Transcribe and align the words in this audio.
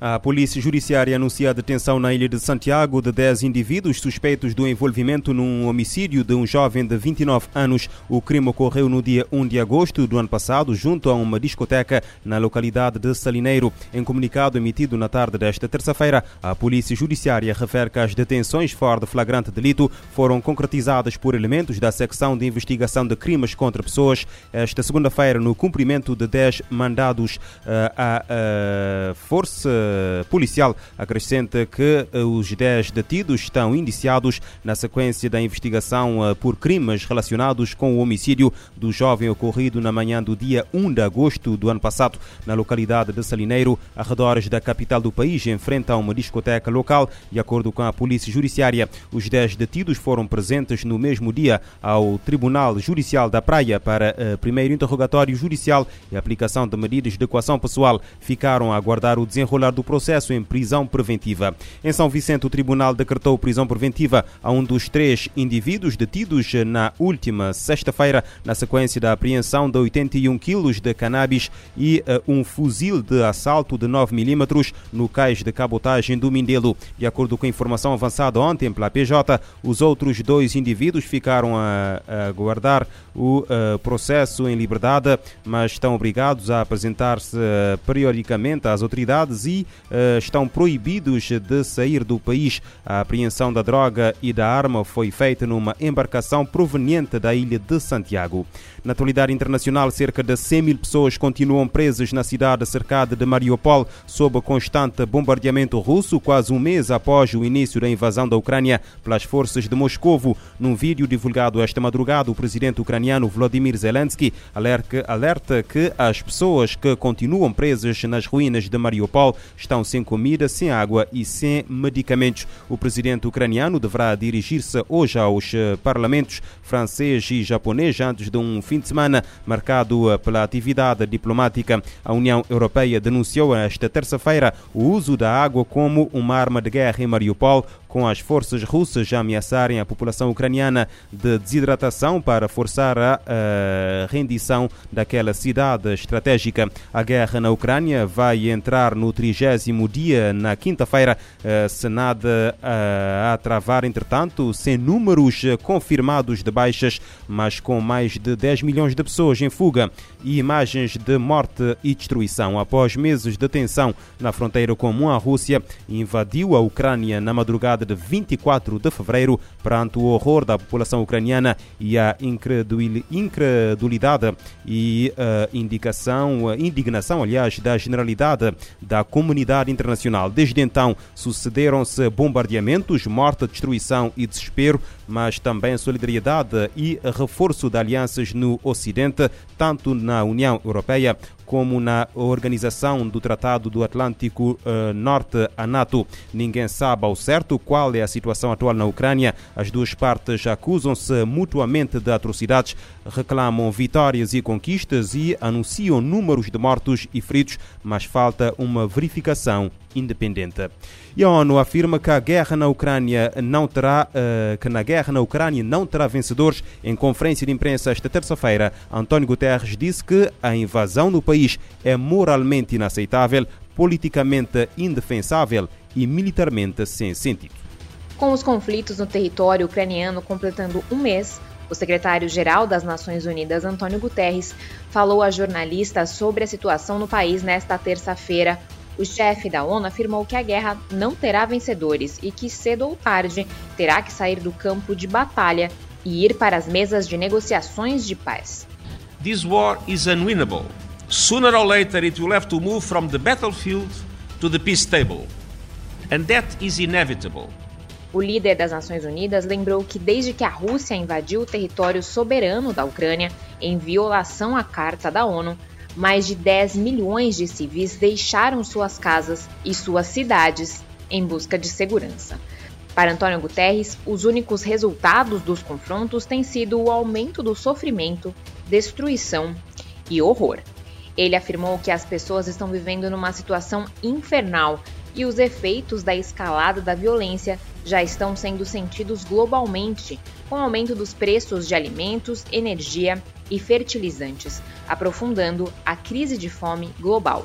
A 0.00 0.16
Polícia 0.16 0.62
Judiciária 0.62 1.16
anuncia 1.16 1.50
a 1.50 1.52
detenção 1.52 1.98
na 1.98 2.14
ilha 2.14 2.28
de 2.28 2.38
Santiago 2.38 3.02
de 3.02 3.10
10 3.10 3.42
indivíduos 3.42 4.00
suspeitos 4.00 4.54
do 4.54 4.68
envolvimento 4.68 5.34
num 5.34 5.66
homicídio 5.66 6.22
de 6.22 6.34
um 6.34 6.46
jovem 6.46 6.86
de 6.86 6.96
29 6.96 7.48
anos. 7.52 7.90
O 8.08 8.22
crime 8.22 8.48
ocorreu 8.48 8.88
no 8.88 9.02
dia 9.02 9.26
1 9.32 9.48
de 9.48 9.58
agosto 9.58 10.06
do 10.06 10.16
ano 10.16 10.28
passado, 10.28 10.72
junto 10.72 11.10
a 11.10 11.14
uma 11.14 11.40
discoteca 11.40 12.00
na 12.24 12.38
localidade 12.38 13.00
de 13.00 13.12
Salineiro. 13.12 13.72
Em 13.92 14.04
comunicado 14.04 14.56
emitido 14.56 14.96
na 14.96 15.08
tarde 15.08 15.36
desta 15.36 15.66
terça-feira, 15.66 16.22
a 16.40 16.54
Polícia 16.54 16.94
Judiciária 16.94 17.52
refere 17.52 17.90
que 17.90 17.98
as 17.98 18.14
detenções 18.14 18.70
fora 18.70 19.00
de 19.00 19.06
flagrante 19.06 19.50
delito 19.50 19.90
foram 20.12 20.40
concretizadas 20.40 21.16
por 21.16 21.34
elementos 21.34 21.80
da 21.80 21.90
secção 21.90 22.38
de 22.38 22.46
investigação 22.46 23.04
de 23.04 23.16
crimes 23.16 23.52
contra 23.52 23.82
pessoas 23.82 24.24
esta 24.52 24.80
segunda-feira 24.80 25.40
no 25.40 25.56
cumprimento 25.56 26.14
de 26.14 26.28
10 26.28 26.62
mandados 26.70 27.40
à 27.96 28.24
uh, 28.24 29.14
força 29.16 29.87
policial 30.30 30.76
acrescenta 30.96 31.66
que 31.66 32.06
eh, 32.12 32.18
os 32.18 32.52
10 32.52 32.90
detidos 32.90 33.42
estão 33.42 33.74
indiciados 33.74 34.40
na 34.64 34.74
sequência 34.74 35.28
da 35.28 35.40
investigação 35.40 36.28
eh, 36.28 36.34
por 36.34 36.56
crimes 36.56 37.04
relacionados 37.04 37.74
com 37.74 37.94
o 37.94 37.98
homicídio 37.98 38.52
do 38.76 38.92
jovem 38.92 39.28
ocorrido 39.28 39.80
na 39.80 39.92
manhã 39.92 40.22
do 40.22 40.36
dia 40.36 40.66
1 40.72 40.92
de 40.92 41.02
agosto 41.02 41.56
do 41.56 41.68
ano 41.68 41.80
passado 41.80 42.18
na 42.46 42.54
localidade 42.54 43.12
de 43.12 43.22
Salineiro, 43.22 43.78
arredores 43.96 44.48
da 44.48 44.60
capital 44.60 45.00
do 45.00 45.12
país, 45.12 45.46
em 45.46 45.58
frente 45.58 45.90
a 45.90 45.96
uma 45.96 46.14
discoteca 46.14 46.70
local. 46.70 47.08
De 47.30 47.38
acordo 47.38 47.70
com 47.72 47.82
a 47.82 47.92
Polícia 47.92 48.32
Judiciária, 48.32 48.88
os 49.12 49.28
10 49.28 49.56
detidos 49.56 49.98
foram 49.98 50.26
presentes 50.26 50.84
no 50.84 50.98
mesmo 50.98 51.32
dia 51.32 51.60
ao 51.82 52.18
Tribunal 52.18 52.78
Judicial 52.78 53.30
da 53.30 53.42
Praia 53.42 53.78
para 53.78 54.14
eh, 54.18 54.36
primeiro 54.36 54.74
interrogatório 54.74 55.34
judicial 55.36 55.86
e 56.10 56.16
aplicação 56.16 56.66
de 56.66 56.76
medidas 56.76 57.16
de 57.16 57.24
equação 57.24 57.58
pessoal. 57.58 58.00
Ficaram 58.20 58.72
a 58.72 58.76
aguardar 58.76 59.18
o 59.18 59.26
desenrolar 59.26 59.70
do 59.78 59.84
processo 59.84 60.32
em 60.32 60.42
prisão 60.42 60.84
preventiva. 60.84 61.54
Em 61.84 61.92
São 61.92 62.08
Vicente, 62.08 62.46
o 62.46 62.50
tribunal 62.50 62.94
decretou 62.94 63.38
prisão 63.38 63.64
preventiva 63.64 64.24
a 64.42 64.50
um 64.50 64.64
dos 64.64 64.88
três 64.88 65.28
indivíduos 65.36 65.96
detidos 65.96 66.52
na 66.66 66.92
última 66.98 67.52
sexta-feira, 67.52 68.24
na 68.44 68.56
sequência 68.56 69.00
da 69.00 69.12
apreensão 69.12 69.70
de 69.70 69.78
81 69.78 70.36
quilos 70.36 70.80
de 70.80 70.92
cannabis 70.94 71.48
e 71.76 72.02
uh, 72.08 72.32
um 72.32 72.42
fuzil 72.42 73.00
de 73.00 73.22
assalto 73.22 73.78
de 73.78 73.86
9 73.86 74.14
milímetros 74.14 74.72
no 74.92 75.08
cais 75.08 75.44
de 75.44 75.52
cabotagem 75.52 76.18
do 76.18 76.30
Mindelo. 76.30 76.76
De 76.98 77.06
acordo 77.06 77.38
com 77.38 77.46
a 77.46 77.48
informação 77.48 77.92
avançada 77.92 78.40
ontem 78.40 78.72
pela 78.72 78.90
PJ, 78.90 79.40
os 79.62 79.80
outros 79.80 80.20
dois 80.22 80.56
indivíduos 80.56 81.04
ficaram 81.04 81.56
a, 81.56 82.02
a 82.08 82.32
guardar 82.32 82.84
o 83.14 83.40
uh, 83.40 83.78
processo 83.78 84.48
em 84.48 84.56
liberdade, 84.56 85.18
mas 85.44 85.72
estão 85.72 85.94
obrigados 85.94 86.50
a 86.50 86.62
apresentar-se 86.62 87.36
uh, 87.36 87.78
periodicamente 87.86 88.66
às 88.66 88.82
autoridades 88.82 89.44
e 89.44 89.66
uh, 89.90 90.18
estão 90.18 90.48
proibidos 90.48 91.28
de 91.28 91.64
sair 91.64 92.04
do 92.04 92.18
país. 92.18 92.60
A 92.84 93.00
apreensão 93.00 93.52
da 93.52 93.62
droga 93.62 94.14
e 94.22 94.32
da 94.32 94.48
arma 94.48 94.84
foi 94.84 95.10
feita 95.10 95.46
numa 95.46 95.76
embarcação 95.80 96.44
proveniente 96.44 97.18
da 97.18 97.34
ilha 97.34 97.58
de 97.58 97.80
Santiago. 97.80 98.46
Na 98.84 98.92
atualidade 98.92 99.32
internacional, 99.32 99.90
cerca 99.90 100.22
de 100.22 100.36
100 100.36 100.62
mil 100.62 100.78
pessoas 100.78 101.18
continuam 101.18 101.66
presas 101.68 102.12
na 102.12 102.24
cidade 102.24 102.64
cercada 102.64 103.14
de 103.14 103.26
Mariupol 103.26 103.86
sob 104.06 104.40
constante 104.40 105.04
bombardeamento 105.04 105.78
russo, 105.78 106.20
quase 106.20 106.52
um 106.52 106.58
mês 106.58 106.90
após 106.90 107.34
o 107.34 107.44
início 107.44 107.80
da 107.80 107.88
invasão 107.88 108.28
da 108.28 108.36
Ucrânia 108.36 108.80
pelas 109.02 109.24
forças 109.24 109.68
de 109.68 109.74
Moscovo. 109.74 110.36
Num 110.58 110.74
vídeo 110.74 111.06
divulgado 111.06 111.60
esta 111.60 111.80
madrugada, 111.80 112.30
o 112.30 112.34
presidente 112.34 112.80
ucraniano 112.80 113.28
Vladimir 113.28 113.76
Zelensky 113.76 114.32
alerta 114.54 115.62
que 115.62 115.92
as 115.98 116.22
pessoas 116.22 116.74
que 116.74 116.96
continuam 116.96 117.52
presas 117.52 118.02
nas 118.04 118.26
ruínas 118.26 118.68
de 118.68 118.78
Mariupol 118.78 119.36
estão 119.58 119.82
sem 119.82 120.04
comida, 120.04 120.48
sem 120.48 120.70
água 120.70 121.06
e 121.12 121.24
sem 121.24 121.64
medicamentos. 121.68 122.46
O 122.68 122.78
presidente 122.78 123.26
ucraniano 123.26 123.80
deverá 123.80 124.14
dirigir-se 124.14 124.82
hoje 124.88 125.18
aos 125.18 125.52
eh, 125.52 125.76
parlamentos 125.82 126.40
francês 126.62 127.28
e 127.30 127.42
japonês 127.42 128.00
antes 128.00 128.30
de 128.30 128.38
um 128.38 128.62
fim 128.62 128.78
de 128.78 128.88
semana 128.88 129.24
marcado 129.44 130.12
eh, 130.12 130.16
pela 130.18 130.44
atividade 130.44 131.04
diplomática. 131.06 131.82
A 132.04 132.12
União 132.12 132.44
Europeia 132.48 133.00
denunciou 133.00 133.54
esta 133.54 133.88
terça-feira 133.88 134.54
o 134.72 134.84
uso 134.84 135.16
da 135.16 135.30
água 135.30 135.64
como 135.64 136.08
uma 136.12 136.36
arma 136.36 136.62
de 136.62 136.70
guerra 136.70 137.02
em 137.02 137.06
Mariupol, 137.06 137.66
com 137.88 138.06
as 138.06 138.20
forças 138.20 138.62
russas 138.62 139.12
a 139.12 139.20
ameaçarem 139.20 139.80
a 139.80 139.86
população 139.86 140.30
ucraniana 140.30 140.86
de 141.10 141.38
desidratação 141.38 142.20
para 142.20 142.46
forçar 142.46 142.98
a, 142.98 143.20
a 143.26 144.06
rendição 144.10 144.68
daquela 144.92 145.32
cidade 145.32 145.92
estratégica. 145.94 146.70
A 146.92 147.02
guerra 147.02 147.40
na 147.40 147.50
Ucrânia 147.50 148.06
vai 148.06 148.50
entrar 148.50 148.94
no 148.94 149.12
trigésimo 149.12 149.88
dia 149.88 150.32
na 150.32 150.54
quinta-feira, 150.54 151.16
se 151.68 151.88
nada 151.88 152.54
a 152.62 153.38
travar, 153.38 153.84
entretanto, 153.84 154.52
sem 154.52 154.76
números 154.76 155.42
confirmados 155.62 156.42
de 156.42 156.50
baixas, 156.50 157.00
mas 157.26 157.60
com 157.60 157.80
mais 157.80 158.12
de 158.18 158.36
10 158.36 158.62
milhões 158.62 158.94
de 158.94 159.02
pessoas 159.02 159.40
em 159.40 159.50
fuga 159.50 159.90
e 160.22 160.38
imagens 160.38 160.96
de 160.96 161.18
morte 161.18 161.76
e 161.82 161.94
destruição. 161.94 162.58
Após 162.58 162.96
meses 162.96 163.36
de 163.36 163.48
tensão 163.48 163.94
na 164.20 164.32
fronteira 164.32 164.74
comum, 164.74 165.08
a 165.08 165.16
Rússia 165.16 165.62
invadiu 165.88 166.54
a 166.54 166.60
Ucrânia 166.60 167.20
na 167.20 167.32
madrugada 167.32 167.77
de 167.84 167.94
24 167.94 168.78
de 168.78 168.90
fevereiro 168.90 169.40
perante 169.62 169.98
o 169.98 170.04
horror 170.04 170.44
da 170.44 170.58
população 170.58 171.02
ucraniana 171.02 171.56
e 171.78 171.98
a 171.98 172.16
incredulidade 173.10 174.34
e 174.66 175.12
uh, 175.16 175.48
indicação, 175.56 176.44
uh, 176.44 176.54
indignação, 176.54 177.22
aliás, 177.22 177.58
da 177.58 177.76
generalidade 177.78 178.54
da 178.80 179.04
comunidade 179.04 179.70
internacional. 179.70 180.30
Desde 180.30 180.60
então, 180.60 180.96
sucederam-se 181.14 182.08
bombardeamentos, 182.10 183.06
morte, 183.06 183.46
destruição 183.46 184.12
e 184.16 184.26
desespero, 184.26 184.80
mas 185.06 185.38
também 185.38 185.76
solidariedade 185.76 186.70
e 186.76 186.98
reforço 187.16 187.70
de 187.70 187.78
alianças 187.78 188.32
no 188.32 188.60
Ocidente, 188.62 189.30
tanto 189.56 189.94
na 189.94 190.22
União 190.24 190.60
Europeia 190.64 191.16
como 191.48 191.80
na 191.80 192.06
organização 192.14 193.08
do 193.08 193.22
Tratado 193.22 193.70
do 193.70 193.82
Atlântico 193.82 194.60
uh, 194.66 194.92
Norte, 194.92 195.48
a 195.56 195.66
NATO. 195.66 196.06
Ninguém 196.32 196.68
sabe 196.68 197.06
ao 197.06 197.16
certo 197.16 197.58
qual 197.58 197.94
é 197.94 198.02
a 198.02 198.06
situação 198.06 198.52
atual 198.52 198.74
na 198.74 198.84
Ucrânia. 198.84 199.34
As 199.56 199.70
duas 199.70 199.94
partes 199.94 200.46
acusam-se 200.46 201.24
mutuamente 201.24 201.98
de 201.98 202.12
atrocidades, 202.12 202.76
reclamam 203.06 203.72
vitórias 203.72 204.34
e 204.34 204.42
conquistas 204.42 205.14
e 205.14 205.38
anunciam 205.40 206.02
números 206.02 206.50
de 206.50 206.58
mortos 206.58 207.08
e 207.14 207.20
feridos, 207.22 207.58
mas 207.82 208.04
falta 208.04 208.54
uma 208.58 208.86
verificação 208.86 209.70
independente. 209.94 210.70
E 211.16 211.24
a 211.24 211.28
ONU 211.28 211.58
afirma 211.58 211.98
que 211.98 212.10
a 212.10 212.20
guerra 212.20 212.56
na 212.56 212.68
Ucrânia 212.68 213.32
não 213.42 213.66
terá 213.66 214.08
uh, 214.10 214.58
que 214.58 214.68
na 214.68 214.82
guerra 214.82 215.12
na 215.12 215.20
Ucrânia 215.20 215.64
não 215.64 215.86
terá 215.86 216.06
vencedores. 216.06 216.62
Em 216.82 216.94
conferência 216.94 217.46
de 217.46 217.52
imprensa 217.52 217.90
esta 217.90 218.08
terça-feira, 218.08 218.72
António 218.92 219.26
Guterres 219.26 219.76
disse 219.76 220.04
que 220.04 220.30
a 220.42 220.54
invasão 220.54 221.10
do 221.10 221.22
país 221.22 221.58
é 221.84 221.96
moralmente 221.96 222.76
inaceitável, 222.76 223.46
politicamente 223.74 224.68
indefensável 224.76 225.68
e 225.94 226.06
militarmente 226.06 226.84
sem 226.86 227.14
sentido. 227.14 227.54
Com 228.16 228.32
os 228.32 228.42
conflitos 228.42 228.98
no 228.98 229.06
território 229.06 229.66
ucraniano 229.66 230.20
completando 230.20 230.82
um 230.90 230.96
mês, 230.96 231.40
o 231.70 231.74
secretário-geral 231.74 232.66
das 232.66 232.82
Nações 232.82 233.26
Unidas, 233.26 233.64
Antônio 233.64 234.00
Guterres, 234.00 234.54
falou 234.90 235.22
a 235.22 235.30
jornalistas 235.30 236.10
sobre 236.10 236.44
a 236.44 236.46
situação 236.46 236.98
no 236.98 237.06
país 237.06 237.42
nesta 237.42 237.76
terça-feira, 237.76 238.58
o 238.98 239.04
chefe 239.04 239.48
da 239.48 239.62
ONU 239.62 239.86
afirmou 239.86 240.26
que 240.26 240.34
a 240.34 240.42
guerra 240.42 240.76
não 240.90 241.14
terá 241.14 241.46
vencedores 241.46 242.18
e 242.22 242.32
que 242.32 242.50
cedo 242.50 242.82
ou 242.82 242.96
tarde 242.96 243.46
terá 243.76 244.02
que 244.02 244.12
sair 244.12 244.40
do 244.40 244.50
campo 244.52 244.94
de 244.94 245.06
batalha 245.06 245.70
e 246.04 246.24
ir 246.24 246.34
para 246.34 246.56
as 246.56 246.66
mesas 246.66 247.08
de 247.08 247.16
negociações 247.16 248.04
de 248.06 248.16
paz. 248.16 248.66
This 249.22 249.44
war 249.44 249.78
is 249.86 250.06
unwinnable. 250.06 250.64
Sooner 251.08 251.54
or 251.54 251.64
later 251.64 252.04
it 252.04 252.20
will 252.20 252.34
have 252.34 252.48
to 252.48 252.60
move 252.60 252.84
from 252.84 253.08
the 253.08 253.18
battlefield 253.18 253.88
to 254.40 254.50
the 254.50 254.58
peace 254.58 254.84
table. 254.84 255.26
And 256.10 256.24
that 256.24 256.56
is 256.60 256.78
inevitable. 256.78 257.48
O 258.12 258.22
líder 258.22 258.54
das 258.54 258.72
Nações 258.72 259.04
Unidas 259.04 259.44
lembrou 259.44 259.84
que 259.84 259.98
desde 259.98 260.32
que 260.32 260.42
a 260.42 260.48
Rússia 260.48 260.94
invadiu 260.94 261.42
o 261.42 261.46
território 261.46 262.02
soberano 262.02 262.72
da 262.72 262.84
Ucrânia 262.84 263.30
em 263.60 263.76
violação 263.76 264.56
à 264.56 264.64
Carta 264.64 265.10
da 265.10 265.26
ONU, 265.26 265.58
mais 265.98 266.28
de 266.28 266.36
10 266.36 266.76
milhões 266.76 267.36
de 267.36 267.48
civis 267.48 267.96
deixaram 267.96 268.62
suas 268.62 268.96
casas 268.98 269.48
e 269.64 269.74
suas 269.74 270.06
cidades 270.06 270.80
em 271.10 271.26
busca 271.26 271.58
de 271.58 271.66
segurança. 271.66 272.40
Para 272.94 273.12
Antônio 273.12 273.40
Guterres, 273.40 273.98
os 274.06 274.24
únicos 274.24 274.62
resultados 274.62 275.42
dos 275.42 275.60
confrontos 275.60 276.24
têm 276.24 276.44
sido 276.44 276.80
o 276.80 276.88
aumento 276.88 277.42
do 277.42 277.52
sofrimento, 277.52 278.32
destruição 278.68 279.56
e 280.08 280.22
horror. 280.22 280.60
Ele 281.16 281.34
afirmou 281.34 281.80
que 281.80 281.90
as 281.90 282.04
pessoas 282.04 282.46
estão 282.46 282.68
vivendo 282.68 283.10
numa 283.10 283.32
situação 283.32 283.84
infernal 284.00 284.80
e 285.16 285.24
os 285.24 285.36
efeitos 285.40 286.04
da 286.04 286.14
escalada 286.14 286.80
da 286.80 286.94
violência 286.94 287.58
já 287.84 288.04
estão 288.04 288.36
sendo 288.36 288.64
sentidos 288.64 289.24
globalmente, 289.24 290.20
com 290.48 290.56
o 290.56 290.62
aumento 290.62 290.94
dos 290.94 291.12
preços 291.12 291.68
de 291.68 291.74
alimentos, 291.74 292.44
energia 292.50 293.22
e 293.50 293.58
fertilizantes, 293.58 294.62
aprofundando 294.88 295.72
a 295.84 295.94
crise 295.94 296.36
de 296.36 296.48
fome 296.48 296.92
global. 296.98 297.44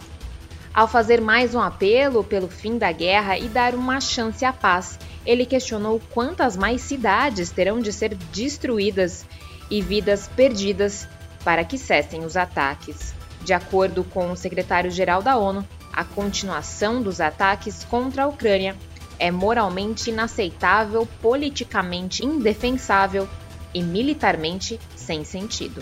Ao 0.73 0.87
fazer 0.87 1.21
mais 1.21 1.53
um 1.53 1.59
apelo 1.59 2.23
pelo 2.23 2.47
fim 2.47 2.77
da 2.77 2.91
guerra 2.91 3.37
e 3.37 3.47
dar 3.47 3.75
uma 3.75 4.01
chance 4.01 4.43
à 4.43 4.51
paz, 4.51 4.97
ele 5.25 5.45
questionou 5.45 6.01
quantas 6.11 6.57
mais 6.57 6.81
cidades 6.81 7.51
terão 7.51 7.79
de 7.79 7.93
ser 7.93 8.15
destruídas 8.15 9.25
e 9.69 9.81
vidas 9.81 10.27
perdidas 10.27 11.07
para 11.43 11.63
que 11.63 11.77
cessem 11.77 12.25
os 12.25 12.35
ataques. 12.35 13.13
De 13.43 13.53
acordo 13.53 14.03
com 14.03 14.31
o 14.31 14.35
secretário-geral 14.35 15.21
da 15.21 15.37
ONU, 15.37 15.67
a 15.91 16.03
continuação 16.03 17.01
dos 17.01 17.21
ataques 17.21 17.83
contra 17.83 18.23
a 18.23 18.27
Ucrânia 18.27 18.75
é 19.23 19.31
moralmente 19.31 20.09
inaceitável, 20.09 21.07
politicamente 21.21 22.25
indefensável 22.25 23.25
e 23.73 23.81
militarmente 23.81 24.77
sem 24.97 25.23
sentido. 25.23 25.81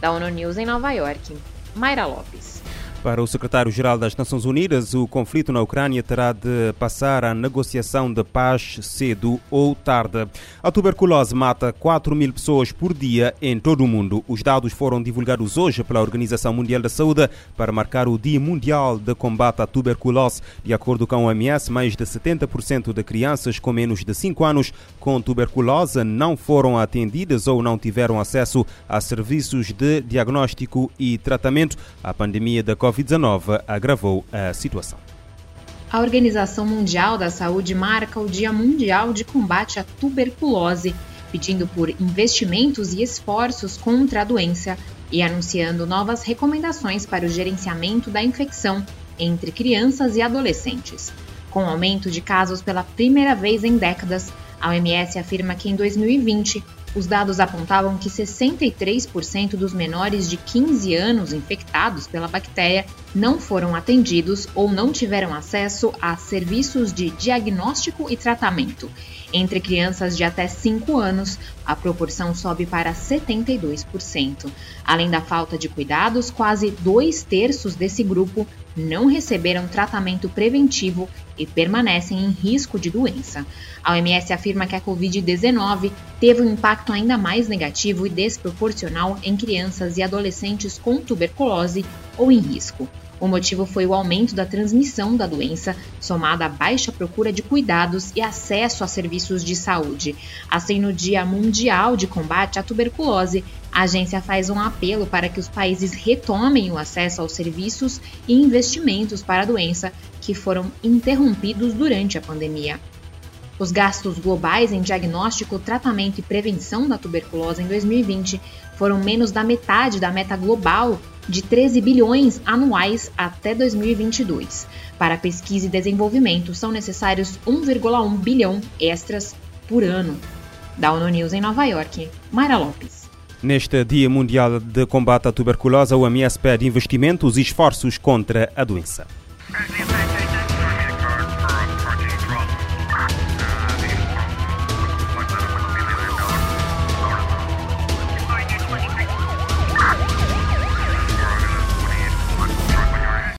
Da 0.00 0.10
ONU 0.10 0.30
News 0.30 0.56
em 0.56 0.64
Nova 0.64 0.90
York, 0.92 1.36
Mayra 1.74 2.06
Lopes. 2.06 2.62
Para 3.02 3.22
o 3.22 3.26
secretário-geral 3.28 3.96
das 3.96 4.16
Nações 4.16 4.44
Unidas, 4.44 4.92
o 4.92 5.06
conflito 5.06 5.52
na 5.52 5.62
Ucrânia 5.62 6.02
terá 6.02 6.32
de 6.32 6.72
passar 6.80 7.24
à 7.24 7.32
negociação 7.32 8.12
de 8.12 8.24
paz 8.24 8.80
cedo 8.82 9.38
ou 9.52 9.76
tarde. 9.76 10.26
A 10.60 10.70
tuberculose 10.72 11.32
mata 11.32 11.72
4 11.72 12.14
mil 12.16 12.32
pessoas 12.32 12.72
por 12.72 12.92
dia 12.92 13.32
em 13.40 13.58
todo 13.58 13.84
o 13.84 13.88
mundo. 13.88 14.24
Os 14.26 14.42
dados 14.42 14.72
foram 14.72 15.00
divulgados 15.00 15.56
hoje 15.56 15.84
pela 15.84 16.00
Organização 16.00 16.52
Mundial 16.52 16.82
da 16.82 16.88
Saúde 16.88 17.30
para 17.56 17.70
marcar 17.70 18.08
o 18.08 18.18
Dia 18.18 18.40
Mundial 18.40 18.98
de 18.98 19.14
Combate 19.14 19.62
à 19.62 19.66
Tuberculose. 19.66 20.42
De 20.64 20.74
acordo 20.74 21.06
com 21.06 21.14
a 21.14 21.18
OMS, 21.18 21.70
mais 21.70 21.94
de 21.94 22.04
70% 22.04 22.92
de 22.92 23.02
crianças 23.04 23.60
com 23.60 23.72
menos 23.72 24.04
de 24.04 24.12
5 24.12 24.44
anos 24.44 24.72
com 24.98 25.20
tuberculose 25.20 26.02
não 26.02 26.36
foram 26.36 26.76
atendidas 26.76 27.46
ou 27.46 27.62
não 27.62 27.78
tiveram 27.78 28.18
acesso 28.18 28.66
a 28.88 29.00
serviços 29.00 29.72
de 29.72 30.00
diagnóstico 30.00 30.90
e 30.98 31.16
tratamento. 31.16 31.76
A 32.02 32.12
pandemia 32.12 32.60
da 32.60 32.74
Covid 32.74 32.87
Covid-19 32.88 33.62
agravou 33.66 34.24
a 34.32 34.52
situação. 34.54 34.98
A 35.90 36.00
Organização 36.00 36.66
Mundial 36.66 37.18
da 37.18 37.30
Saúde 37.30 37.74
marca 37.74 38.20
o 38.20 38.28
Dia 38.28 38.52
Mundial 38.52 39.12
de 39.12 39.24
Combate 39.24 39.78
à 39.78 39.84
Tuberculose, 39.84 40.94
pedindo 41.30 41.66
por 41.66 41.90
investimentos 41.90 42.92
e 42.94 43.02
esforços 43.02 43.76
contra 43.76 44.22
a 44.22 44.24
doença 44.24 44.76
e 45.10 45.22
anunciando 45.22 45.86
novas 45.86 46.22
recomendações 46.22 47.04
para 47.04 47.26
o 47.26 47.28
gerenciamento 47.28 48.10
da 48.10 48.22
infecção 48.22 48.84
entre 49.18 49.52
crianças 49.52 50.16
e 50.16 50.22
adolescentes. 50.22 51.12
Com 51.50 51.66
aumento 51.66 52.10
de 52.10 52.20
casos 52.20 52.60
pela 52.60 52.84
primeira 52.84 53.34
vez 53.34 53.64
em 53.64 53.76
décadas, 53.76 54.32
a 54.60 54.68
OMS 54.68 55.18
afirma 55.18 55.54
que 55.54 55.68
em 55.68 55.76
2020 55.76 56.62
os 56.98 57.06
dados 57.06 57.38
apontavam 57.38 57.96
que 57.96 58.10
63% 58.10 59.50
dos 59.50 59.72
menores 59.72 60.28
de 60.28 60.36
15 60.36 60.94
anos 60.94 61.32
infectados 61.32 62.06
pela 62.06 62.26
bactéria 62.26 62.84
não 63.14 63.38
foram 63.38 63.74
atendidos 63.74 64.48
ou 64.54 64.70
não 64.70 64.92
tiveram 64.92 65.32
acesso 65.32 65.92
a 66.02 66.16
serviços 66.16 66.92
de 66.92 67.10
diagnóstico 67.10 68.10
e 68.10 68.16
tratamento. 68.16 68.90
Entre 69.32 69.60
crianças 69.60 70.16
de 70.16 70.24
até 70.24 70.48
5 70.48 70.96
anos, 70.96 71.38
a 71.64 71.76
proporção 71.76 72.34
sobe 72.34 72.64
para 72.64 72.94
72%. 72.94 74.50
Além 74.82 75.10
da 75.10 75.20
falta 75.20 75.58
de 75.58 75.68
cuidados, 75.68 76.30
quase 76.30 76.70
dois 76.70 77.22
terços 77.22 77.74
desse 77.74 78.02
grupo 78.02 78.46
não 78.74 79.06
receberam 79.06 79.68
tratamento 79.68 80.30
preventivo 80.30 81.08
e 81.36 81.46
permanecem 81.46 82.24
em 82.24 82.30
risco 82.30 82.78
de 82.78 82.88
doença. 82.88 83.44
A 83.84 83.92
OMS 83.92 84.32
afirma 84.32 84.66
que 84.66 84.76
a 84.76 84.80
Covid-19 84.80 85.92
teve 86.18 86.40
um 86.40 86.52
impacto 86.52 86.92
ainda 86.92 87.18
mais 87.18 87.48
negativo 87.48 88.06
e 88.06 88.10
desproporcional 88.10 89.18
em 89.22 89.36
crianças 89.36 89.98
e 89.98 90.02
adolescentes 90.02 90.78
com 90.78 90.96
tuberculose 90.98 91.84
ou 92.16 92.32
em 92.32 92.38
risco. 92.38 92.88
O 93.20 93.26
motivo 93.26 93.66
foi 93.66 93.84
o 93.84 93.92
aumento 93.92 94.34
da 94.34 94.46
transmissão 94.46 95.16
da 95.16 95.26
doença, 95.26 95.74
somada 96.00 96.46
à 96.46 96.48
baixa 96.48 96.92
procura 96.92 97.32
de 97.32 97.42
cuidados 97.42 98.12
e 98.14 98.20
acesso 98.20 98.84
a 98.84 98.86
serviços 98.86 99.44
de 99.44 99.56
saúde. 99.56 100.14
Assim, 100.48 100.80
no 100.80 100.92
Dia 100.92 101.24
Mundial 101.24 101.96
de 101.96 102.06
Combate 102.06 102.58
à 102.58 102.62
Tuberculose, 102.62 103.44
a 103.72 103.82
agência 103.82 104.20
faz 104.20 104.48
um 104.50 104.60
apelo 104.60 105.06
para 105.06 105.28
que 105.28 105.40
os 105.40 105.48
países 105.48 105.92
retomem 105.92 106.70
o 106.70 106.78
acesso 106.78 107.20
aos 107.20 107.32
serviços 107.32 108.00
e 108.26 108.34
investimentos 108.34 109.22
para 109.22 109.42
a 109.42 109.46
doença 109.46 109.92
que 110.20 110.32
foram 110.32 110.70
interrompidos 110.82 111.74
durante 111.74 112.16
a 112.16 112.20
pandemia. 112.20 112.80
Os 113.58 113.72
gastos 113.72 114.18
globais 114.20 114.72
em 114.72 114.80
diagnóstico, 114.80 115.58
tratamento 115.58 116.18
e 116.18 116.22
prevenção 116.22 116.88
da 116.88 116.96
tuberculose 116.96 117.60
em 117.60 117.66
2020 117.66 118.40
foram 118.76 118.98
menos 118.98 119.32
da 119.32 119.42
metade 119.42 119.98
da 119.98 120.12
meta 120.12 120.36
global 120.36 121.00
de 121.28 121.42
13 121.42 121.80
bilhões 121.80 122.40
anuais 122.44 123.10
até 123.16 123.54
2022. 123.54 124.66
Para 124.98 125.16
pesquisa 125.16 125.66
e 125.66 125.68
desenvolvimento, 125.68 126.54
são 126.54 126.72
necessários 126.72 127.38
1,1 127.46 128.18
bilhão 128.18 128.60
extras 128.80 129.34
por 129.68 129.84
ano. 129.84 130.16
Da 130.76 130.92
ONU 130.92 131.08
News 131.08 131.32
em 131.32 131.40
Nova 131.40 131.64
York, 131.64 132.08
Mayra 132.32 132.56
Lopes. 132.56 133.08
Neste 133.42 133.84
Dia 133.84 134.08
Mundial 134.08 134.58
de 134.58 134.86
Combate 134.86 135.28
à 135.28 135.32
Tuberculose, 135.32 135.94
a 135.94 135.96
OMS 135.96 136.38
pede 136.38 136.66
investimentos 136.66 137.36
e 137.36 137.42
esforços 137.42 137.98
contra 137.98 138.50
a 138.56 138.64
doença. 138.64 139.06